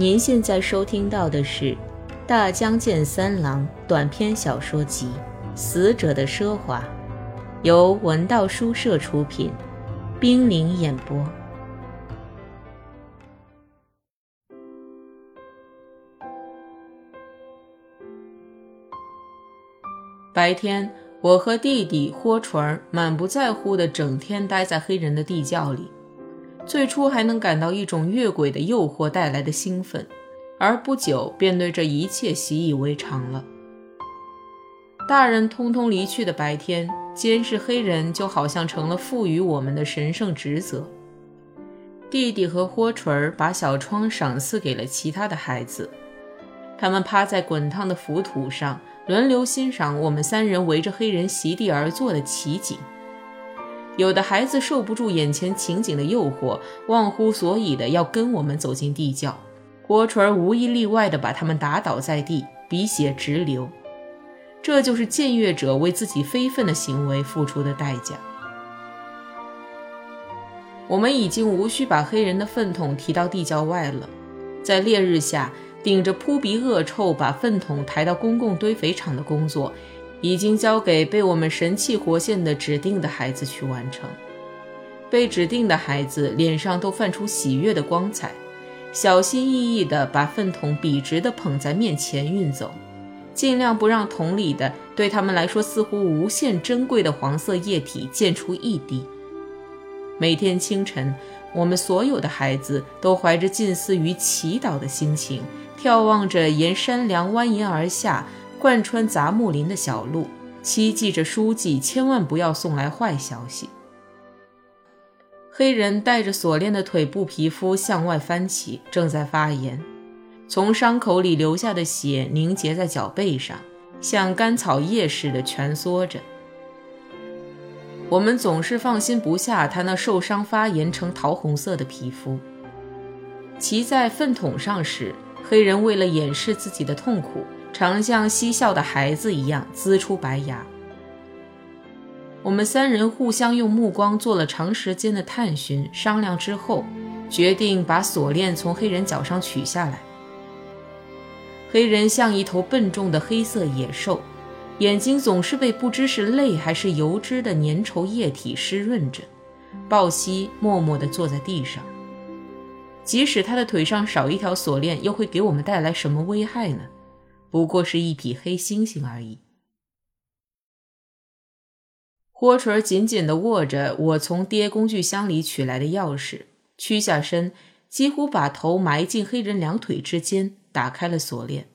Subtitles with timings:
[0.00, 1.72] 您现在收听到的是
[2.26, 5.08] 《大江健三郎》短篇小说集
[5.54, 6.78] 《死者的奢华》，
[7.62, 9.52] 由文道书社出品，
[10.18, 11.22] 冰凌演播。
[20.32, 20.90] 白天，
[21.20, 25.90] 我和弟弟豁纯儿满不在乎的整天待在黑人的地窖里。
[26.66, 30.06] 最初还能感到一种越轨的诱惑带来的兴奋，
[30.58, 33.44] 而不久便对这一切习以为常了。
[35.08, 40.88] 大人通通离去的白天，监视黑人就好像成了赋予我们的神圣职责。
[42.08, 45.88] 弟弟和豁锤儿把小窗赏赐给了其他的孩子，
[46.78, 52.76] 他们趴在滚烫的浮土上，轮流欣赏我们三人围着黑人席地而坐的奇景。
[53.96, 59.36] 有的孩子受不住眼前情景的诱惑，忘乎所以的要跟我们走进地窖。
[59.86, 63.68] 郭纯无一例外的把他们打倒在地，鼻血直流。
[64.62, 68.14] 这就是僭越者为自己非分的行为付出的代价。
[70.86, 74.08] 我们已经无需把黑人的粪桶提到地窖外了，
[74.62, 75.50] 在烈日下
[75.82, 79.72] 顶着扑鼻恶臭把粪桶抬到公共堆肥场的工作。
[80.20, 84.08] 已经交给被我们神气活现的指定的孩子去完成。
[85.10, 88.30] 被指定的孩子脸上都泛出喜悦的光彩，
[88.92, 92.70] 小心翼翼地把粪桶笔直地捧在面前运走，
[93.34, 99.04] 尽量不让桶里的对他们来说似乎无限珍贵的黄色液体溅出一滴。
[100.18, 101.12] 每天清晨，
[101.54, 105.42] 我们所有的孩子都怀着近似于祈祷的心情，
[105.82, 108.26] 眺望着沿山梁蜿蜒而下。
[108.60, 110.28] 贯穿杂木林的小路，
[110.62, 113.70] 期冀着书记千万不要送来坏消息。
[115.50, 119.82] 黑人带着锁链的腿部皮肤向外翻起，正在发炎，
[120.46, 123.56] 从伤口里流下的血凝结在脚背上，
[124.00, 126.20] 像干草叶似的蜷缩着。
[128.10, 132.38] 我们总是放心不下他那受伤发炎成桃红色的皮肤。
[133.58, 135.14] 骑在粪桶上时，
[135.48, 137.44] 黑人为了掩饰自己的痛苦。
[137.80, 140.62] 常像嬉笑的孩子一样呲出白牙。
[142.42, 146.84] 我们三人互相用目光做了长时间的探寻，商量之后，
[147.30, 150.02] 决定把锁链从黑人脚上取下来。
[151.72, 154.20] 黑人像一头笨重的黑色野兽，
[154.80, 159.22] 眼睛总是被不知是泪还是油脂的粘稠液体湿润着，
[159.88, 161.82] 抱膝默默地坐在地上。
[163.04, 166.80] 即使他的腿上少一条锁链，又会给我们带来什么危害呢？
[167.50, 169.38] 不过是一匹黑猩猩而已。
[172.30, 176.46] 豁锤紧紧地握着我从爹工具箱里取来的钥匙，
[176.78, 177.52] 屈下身，
[177.90, 181.68] 几乎把头埋进黑人两腿之间，打开了锁链。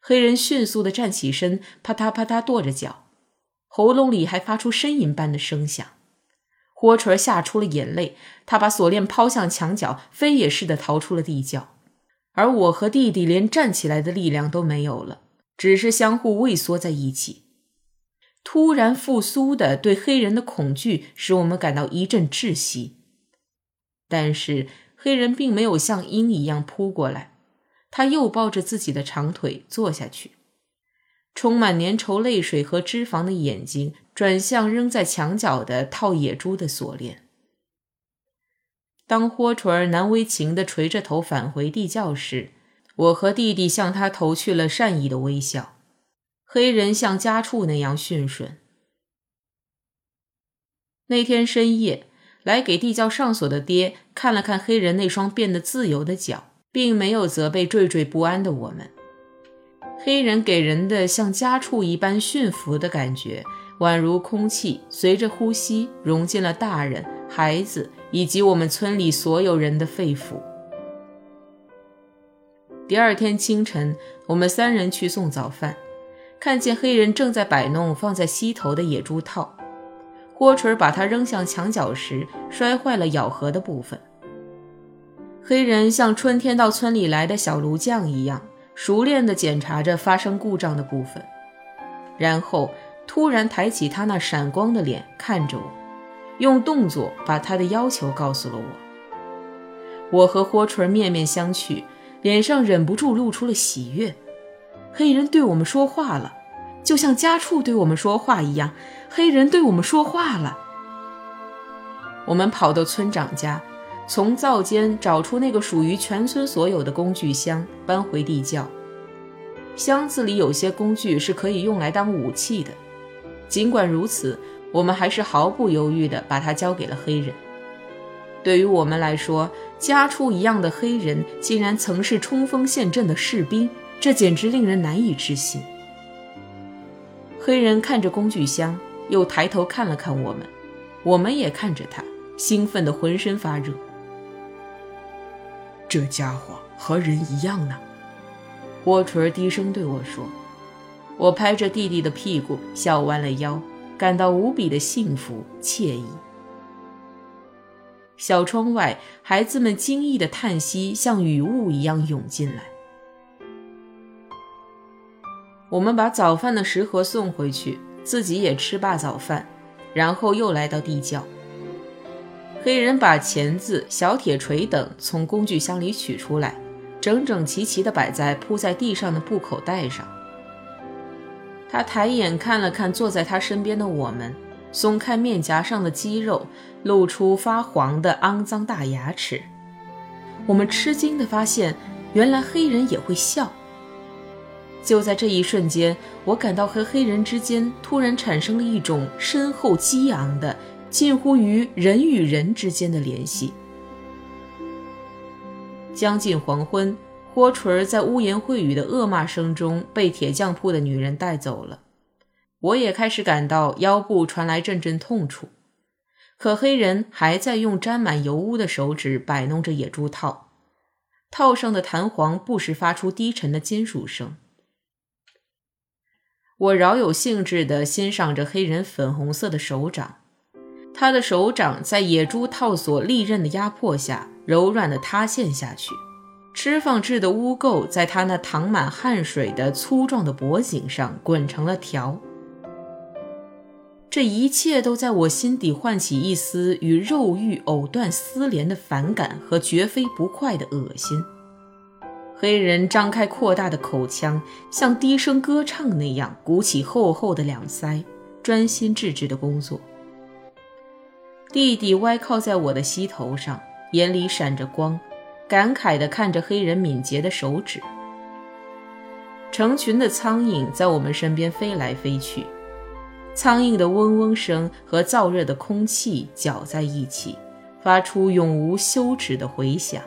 [0.00, 3.06] 黑人迅速地站起身，啪嗒啪嗒跺着脚，
[3.66, 5.84] 喉咙里还发出呻吟般的声响。
[6.72, 11.75] 豁锤吓出了眼泪，他把锁链抛向墙角，飞也似的逃出了地窖。
[12.36, 15.22] 而我和弟弟连站起来的力量都没有了，
[15.56, 17.44] 只是相互畏缩在一起。
[18.44, 22.98] 突然复苏的对黑人的恐惧使我们感到一阵窒息。
[24.06, 27.32] 但是黑人并没有像鹰一样扑过来，
[27.90, 30.32] 他又抱着自己的长腿坐下去，
[31.34, 37.25] 充满粘稠泪水和脂肪的眼睛转向扔在墙角的套野猪的锁链。
[39.06, 42.50] 当豁锤儿难为情地垂着头返回地窖时，
[42.96, 45.76] 我和弟弟向他投去了善意的微笑。
[46.44, 48.58] 黑人像家畜那样驯顺。
[51.08, 52.06] 那天深夜，
[52.42, 58.90] 来给地窖上锁的爹看了看黑人那双变得自由的脚，并没有责备惴惴不安的我们。
[60.04, 63.44] 黑人给人的像家畜一般驯服的感觉，
[63.80, 67.90] 宛如空气随着呼吸融进了大人、孩子。
[68.12, 70.40] 以及我们村里所有人的肺腑。
[72.86, 73.96] 第二天清晨，
[74.26, 75.76] 我们三人去送早饭，
[76.38, 79.54] 看见黑人正在摆弄放在膝头的野猪套，
[80.34, 84.00] 锅锤把它扔向墙角时，摔坏了咬合的部分。
[85.44, 88.40] 黑人像春天到村里来的小炉匠一样，
[88.74, 91.22] 熟练地检查着发生故障的部分，
[92.16, 92.70] 然后
[93.04, 95.85] 突然抬起他那闪光的脸看着我。
[96.38, 100.18] 用动作把他的要求告诉了我。
[100.18, 101.82] 我和豁锤面面相觑，
[102.22, 104.14] 脸上忍不住露出了喜悦。
[104.92, 106.32] 黑人对我们说话了，
[106.82, 108.70] 就像家畜对我们说话一样。
[109.10, 110.56] 黑人对我们说话了。
[112.24, 113.60] 我们跑到村长家，
[114.06, 118.66] 从灶间找出那个属于全村所有的工具箱，搬回地窖。
[119.74, 122.70] 箱子里有些工具是可以用来当武器的。
[123.48, 124.38] 尽管如此，
[124.72, 127.34] 我们还是毫不犹豫地把它交给了黑人。
[128.42, 133.68] 对于我们来说，家畜一样的黑人竟然曾是冲锋陷阵的士兵，
[134.00, 135.62] 这简直令人难以置信。
[137.40, 138.78] 黑人看着工具箱，
[139.08, 140.46] 又抬头看了看我们，
[141.02, 142.04] 我们也看着他，
[142.36, 143.72] 兴奋得浑身发热。
[145.88, 147.76] 这家伙和人一样呢，
[148.84, 150.24] 波锤低声对我说。
[151.16, 153.60] 我拍着弟弟的屁股，笑弯了腰，
[153.96, 156.04] 感到无比的幸福惬意。
[158.16, 162.62] 小窗外，孩子们惊异的叹息像雨雾一样涌进来。
[165.68, 169.46] 我们把早饭的食盒送回去，自己也吃罢早饭，
[169.92, 171.22] 然后又来到地窖。
[172.62, 176.58] 黑人把钳子、小铁锤等从工具箱里取出来，
[177.00, 180.06] 整整齐齐地摆在铺在地上的布口袋上。
[181.70, 184.34] 他抬眼看了看坐在他身边的我们。
[184.72, 186.46] 松开面颊上的肌肉，
[186.82, 189.40] 露出发黄的肮脏大牙齿。
[190.46, 191.74] 我们吃惊地发现，
[192.12, 193.50] 原来黑人也会笑。
[194.82, 195.96] 就在这一瞬间，
[196.26, 200.54] 我感到和黑人之间突然产生了一种深厚激昂的、
[200.90, 203.54] 近乎于人与人之间的联系。
[205.94, 206.94] 将近黄昏，
[207.36, 211.80] 豁锤在污言秽语的恶骂声中被铁匠铺的女人带走了。
[212.60, 215.50] 我也开始感到腰部传来阵阵痛楚，
[216.38, 220.48] 可黑人还在用沾满油污的手指摆弄着野猪套，
[221.30, 224.34] 套上的弹簧不时发出低沉的金属声。
[226.56, 230.22] 我饶有兴致地欣赏着黑人粉红色的手掌，
[230.94, 235.90] 他的手掌在野猪套索利刃的压迫下柔软地塌陷下去，
[236.56, 242.18] 脂肪质的污垢在他那淌满汗水的粗壮的脖颈上滚成了条。
[244.08, 251.22] 这一切都在我心底唤起一丝与肉欲藕断丝连的反感和绝非不快的恶心。
[252.34, 258.02] 黑人张开扩大的口腔，像低声歌唱那样鼓起厚厚的两腮，
[258.42, 259.78] 专心致志的工作。
[261.52, 263.60] 弟弟歪靠在我的膝头上，
[263.92, 264.98] 眼里闪着光，
[265.48, 267.80] 感慨地看着黑人敏捷的手指。
[269.52, 272.44] 成群的苍蝇在我们身边飞来飞去。
[273.34, 277.36] 苍蝇的嗡嗡声和燥热的空气搅在一起，
[277.82, 280.02] 发出永无休止的回响。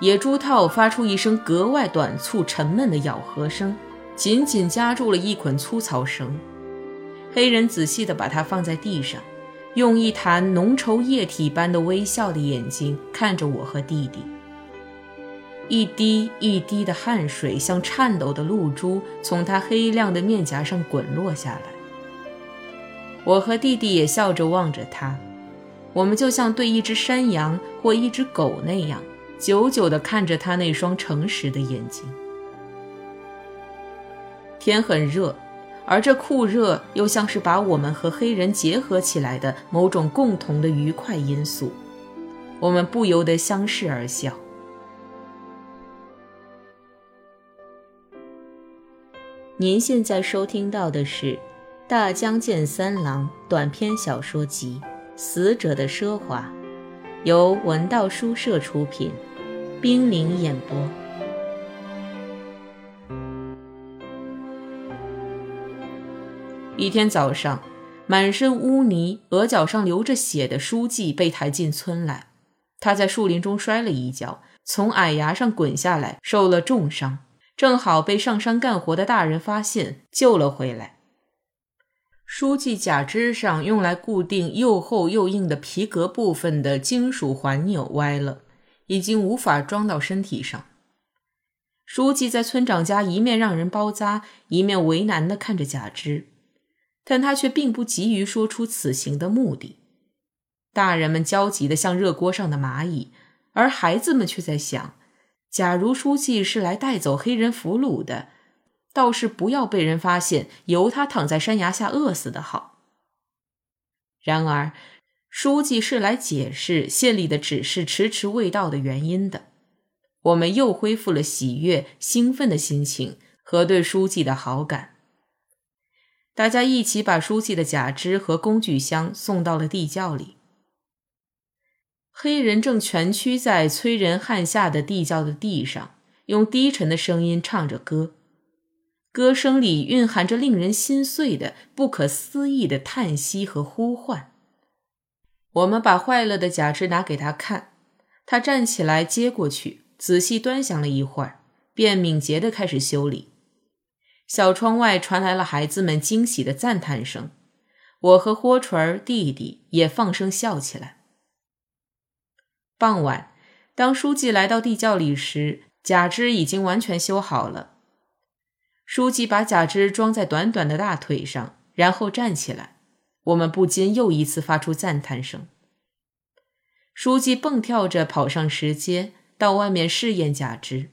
[0.00, 3.76] 野猪套发出一声格外短促、沉闷的咬合声，
[4.14, 6.38] 紧紧夹住了一捆粗草绳。
[7.34, 9.20] 黑人仔细地把它放在地上，
[9.78, 14.18] 用一潭浓稠液体般的微笑的眼睛看着我和弟弟。
[15.68, 21.62] 一滴一滴的汗水像颤抖的露珠从他黑亮的面颊上滚落下来。
[23.22, 25.16] 我和弟弟也笑着望着他，
[25.92, 29.00] 我们就像对一只山羊或一只狗那样，
[29.38, 32.02] 久久地看着他那双诚实的眼睛。
[34.58, 35.36] 天很热，
[35.90, 41.72] 而这酷热又像是把我们和黑人结合起来的某种共同的愉快因素，
[42.60, 44.34] 我们不由得相视而笑。
[49.56, 51.32] 您现在收听到的是
[51.88, 54.80] 《大江健三郎短篇小说集·
[55.16, 56.40] 死者的奢华》，
[57.24, 59.10] 由文道书社出品，
[59.80, 61.07] 冰凌演播。
[66.78, 67.60] 一天早上，
[68.06, 72.28] 满身污泥、额角上流着血的书记被抬进村来。
[72.78, 77.18] 他在树林中摔了一跤，从矮崖上滚下来，受了重伤。
[77.56, 81.00] 正好被上山干活的大人发现，救了回来。
[82.24, 88.42] 书记假肢上用来固定又厚又硬的皮革部分的金属环钮歪了，
[88.86, 90.66] 已经无法装到身体上。
[91.84, 96.28] 书记在村长家一面让人包扎，一面为难地看着假肢，
[97.10, 99.76] 但他却并不急于说出此行的目的。
[100.74, 103.12] 大人们焦急的像热锅上的蚂蚁，
[103.54, 104.94] 而孩子们却在想。
[105.50, 108.28] 假如书记是来带走黑人俘虏的，
[108.92, 112.82] 倒是不要被人发现，由他躺在山崖下饿死的好。
[114.22, 114.72] 然而，
[115.30, 119.46] 书记是来解释县里的指示迟迟未到的原因的。
[120.24, 124.96] 我们又恢复了喜悦、兴奋的心情和对书记的好感。
[126.38, 130.36] 大家一起把书记的假肢和工具箱送到了地窖里。
[132.12, 138.12] 黑人正蜷曲在催人汗下的地窖的地上，用低沉的声音唱着歌，
[139.10, 144.30] 歌声里蕴含着令人心碎的、不可思议的叹息和呼唤。
[145.50, 147.72] 我们把坏了的假肢拿给他看，
[148.24, 151.40] 他站起来接过去，仔细端详了一会儿，
[151.74, 153.26] 便敏捷地开始修理。
[154.28, 157.30] 小窗外传来了孩子们惊喜的赞叹声，
[158.00, 160.98] 我和豁锤儿弟弟也放声笑起来。
[162.76, 163.32] 傍晚，
[163.74, 167.78] 当书记来到地窖里时，假肢已经完全修好了。
[168.84, 172.76] 书记把假肢装在短短的大腿上，然后站起来，
[173.24, 175.48] 我们不禁又一次发出赞叹声。
[176.92, 180.90] 书记蹦跳着跑上石阶，到外面试验假肢。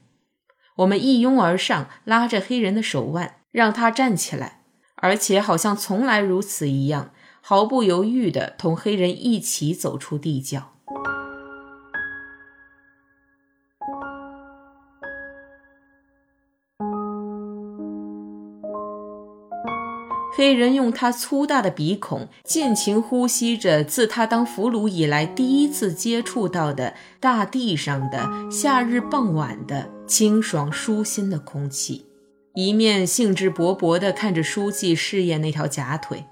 [0.77, 4.59] 我们一拥而上，拉着黑人的手腕，让他站起来，
[4.95, 10.73] 而且好像从来如此一样，毫不犹豫地同黑人一起走出地窖。
[20.37, 32.05] 黑人用他粗大的鼻孔尽情呼吸着自他当俘虏以来第一次接触到的大地上的夏日傍晚的清爽舒心的空气，
[32.53, 36.25] 一面兴致勃勃地看着书记试验那条假腿。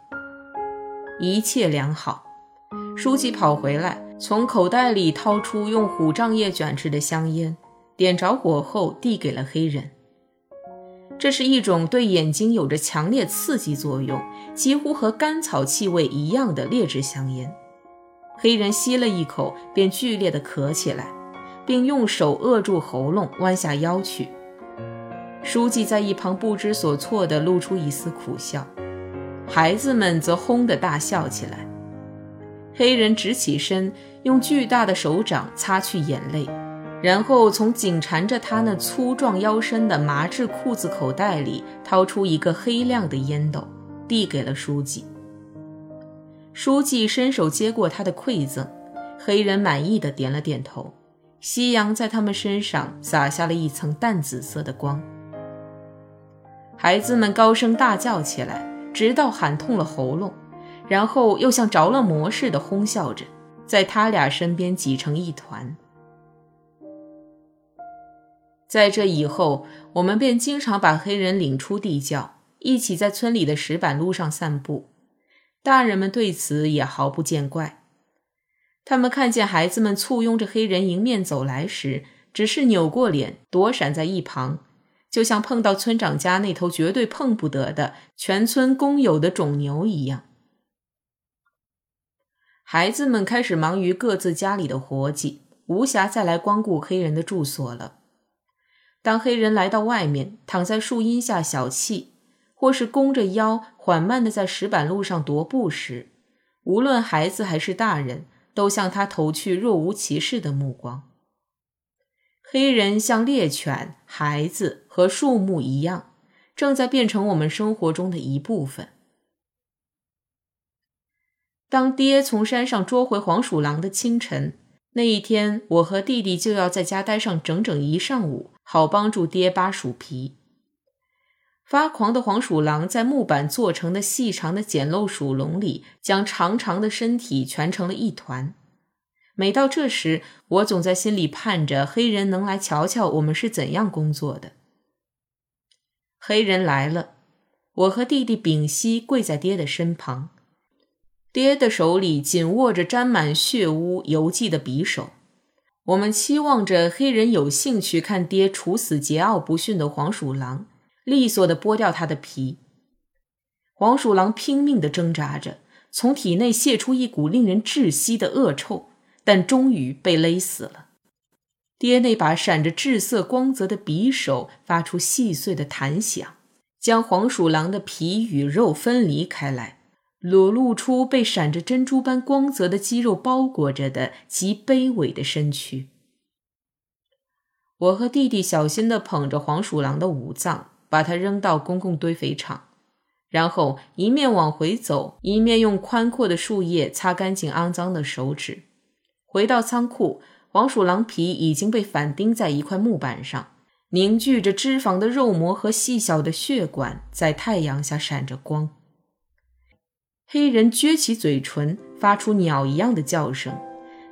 [1.19, 2.23] 一切良好。
[2.95, 7.57] 书记跑回来，从口袋里掏出用虎杖叶卷制的香烟，
[7.95, 9.89] 点着火后递给了黑人。
[11.17, 14.19] 这是一种对眼睛有着强烈刺激作用，
[14.53, 17.51] 几乎和甘草气味一样的劣质香烟。
[18.35, 21.07] 黑人吸了一口，便剧烈的咳起来，
[21.65, 24.27] 并用手扼住喉咙，弯下腰去。
[25.41, 28.65] 书记在一旁不知所措地露出一丝苦笑，
[29.47, 31.67] 孩子们则轰地大笑起来。
[32.73, 33.91] 黑人直起身，
[34.23, 36.47] 用巨大的手掌擦去眼泪。
[37.01, 43.67] 然后从紧缠着他那粗壮腰身的麻质裤子口袋里掏出一个黑亮的烟斗，
[44.07, 45.03] 递给了书记。
[46.53, 48.65] 书记伸手接过他的馈赠，
[49.19, 50.93] 黑人满意的点了点头。
[51.43, 55.03] 夕阳在他们身上洒下了一层淡紫色的光。
[56.77, 60.31] 孩子们高声大叫起来，直到喊痛了喉咙，
[60.87, 63.25] 然后又像着了魔似的哄笑着，
[63.67, 65.75] 在他俩身边挤成一团。
[68.65, 74.93] 在这以后，我们便经常把黑人领出地窖，一起在村里的石板路上散步。
[75.61, 77.82] 大人们对此也毫不见怪。
[78.85, 84.59] 他们看见孩子们簇拥着黑人迎面走来时，只是扭过脸躲闪在一旁，
[85.09, 90.23] 就像碰到村长家那头绝对碰不得的全村公有的种牛一样。
[92.63, 97.99] 孩子们开始忙于各自家里的活计，无暇再来光顾黑人的住所了。
[99.01, 102.07] 当黑人来到外面，躺在树荫下小憩，
[102.53, 106.07] 或是弓着腰缓慢地在石板路上踱步时，
[106.63, 111.09] 无论孩子还是大人，都向他投去若无其事的目光。
[112.41, 116.13] 黑人像猎犬、孩子和树木一样，
[116.55, 118.89] 正在变成我们生活中的一部分。
[121.69, 124.59] 当爹从山上捉回黄鼠狼的清晨。
[124.95, 130.37] 那一天，我和弟弟就要在家待上整整一上午，好帮助爹扒鼠皮。
[131.65, 138.53] 发狂的黄鼠狼在木板做成的细长的简陋鼠笼里，将长长的身体蜷成了一团。
[139.35, 144.51] 每到这时，我总在心里盼着黑人能来瞧瞧我们是怎样工作的。
[146.19, 147.11] 黑人来了，
[147.73, 150.29] 我和弟弟屏息跪在爹的身旁。
[151.31, 155.09] 爹的手里紧握着沾满血污油迹的匕首，
[155.85, 160.67] 我们期望着黑人有兴趣看爹处死桀骜不驯的黄鼠狼，
[161.03, 162.57] 利索地剥掉它的皮。
[163.73, 165.59] 黄鼠狼拼命地挣扎着，
[165.91, 168.89] 从体内泄出一股令人窒息的恶臭，
[169.23, 170.87] 但终于被勒死了。
[171.77, 176.35] 爹那把闪着赤色光泽的匕首发出细碎的弹响，
[176.79, 179.79] 将黄鼠狼的皮与肉分离开来。
[180.19, 185.89] 裸露出被闪着珍珠般光泽的肌肉包裹着的极卑微的身躯。
[187.77, 192.65] 我和弟弟小心地捧着黄鼠狼的五脏，把它扔到公共堆肥场，
[193.31, 198.65] 然后一面往回走，一面用宽阔的树叶擦干净肮脏的手指。
[199.25, 203.47] 回到仓库，黄鼠狼皮已经被反钉在一块木板上，
[203.89, 208.69] 凝聚着脂肪的肉膜和细小的血管在太阳下闪着光。
[210.27, 213.59] 黑人撅起嘴唇，发出鸟一样的叫声，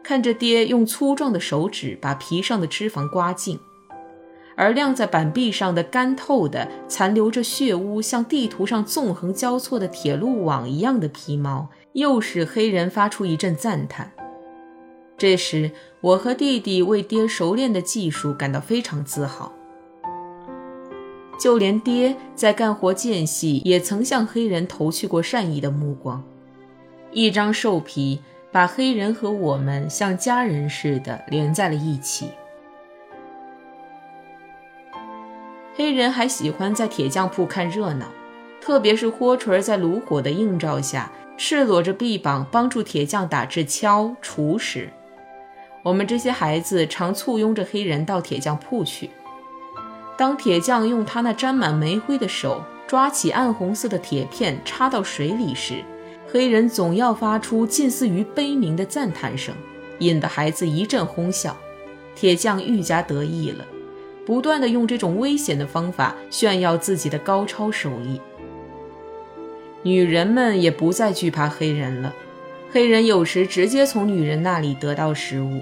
[0.01, 3.59] 看着爹用粗壮的手指把皮上的脂肪刮净，
[4.61, 14.11] 而晾在板壁上的干透的、残留着血污、像地图上纵横交错的铁路网一样的皮毛，又使黑人发出一阵赞叹。
[15.17, 19.51] 这时，我和弟弟为爹熟练的技术感到非常自豪。
[21.39, 26.23] 就连爹在干活间隙，也曾向黑人投去过善意的目光。
[27.11, 32.27] 一张兽皮把黑人和我们像家人似的连在了一起。
[35.81, 38.05] 黑人还喜欢在铁匠铺看热闹，
[38.61, 44.91] 特别是豁锤在炉火的映照下，赤裸着臂膀帮助铁匠打制锹、锄时，
[45.81, 49.09] 我们这些孩子常簇拥着黑人到铁匠铺去。
[50.15, 55.83] 当铁匠用他那沾满煤灰的手抓起暗红色的铁片插到水里时，
[56.31, 59.55] 黑人总要发出近似于悲鸣的赞叹声，
[59.97, 61.57] 引得孩子一阵哄笑。
[62.13, 63.65] 铁匠愈加得意了，
[64.25, 68.19] 不断的用这种危险的方法炫耀自己的高超手艺。
[69.83, 72.13] 女人们也不再惧怕黑人了，
[72.71, 75.61] 黑人有时直接从女人那里得到食物。